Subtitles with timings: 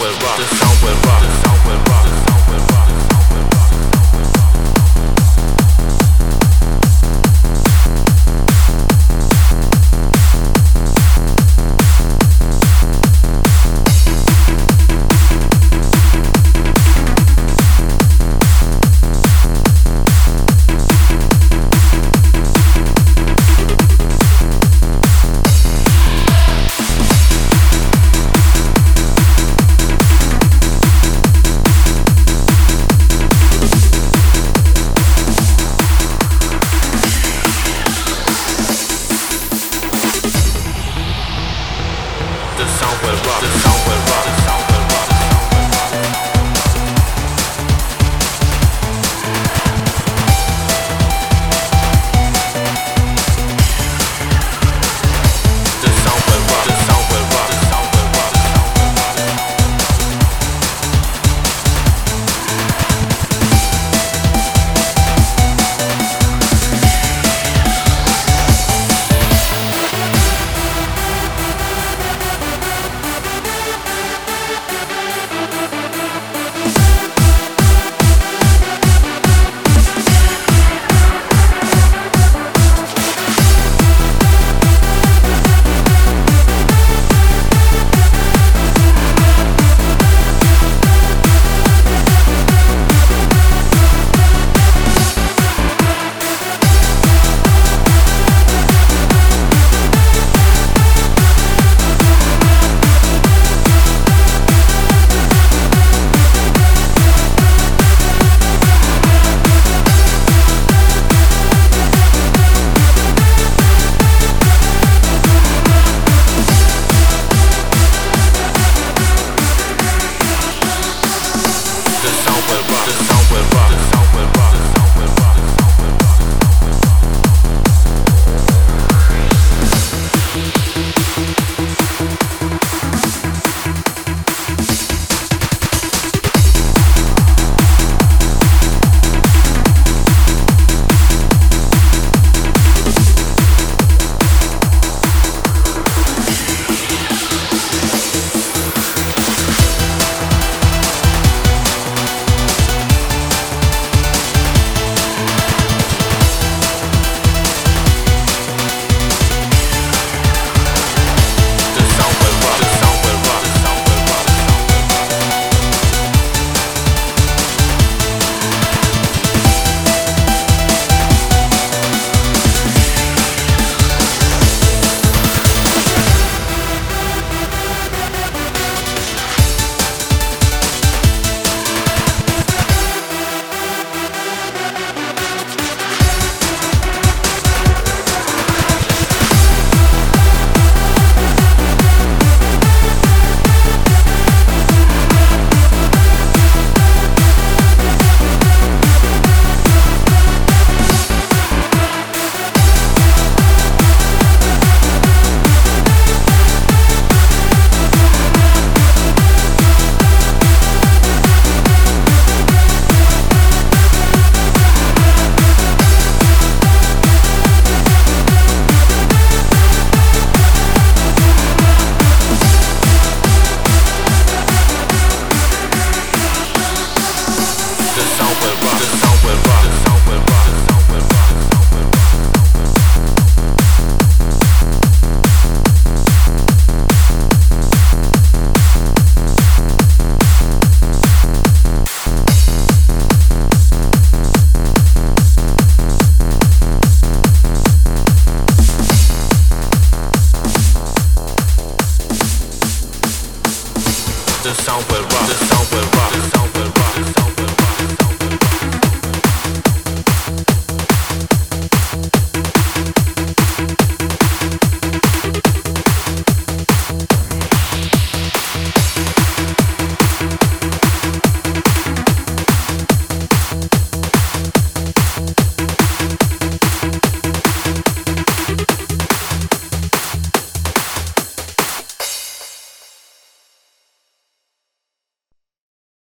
[0.00, 0.38] will rock.
[0.38, 1.21] The sound will rock.
[42.62, 44.61] the sound will rock, the sound will rock, the sound
[254.72, 255.51] sound will rock.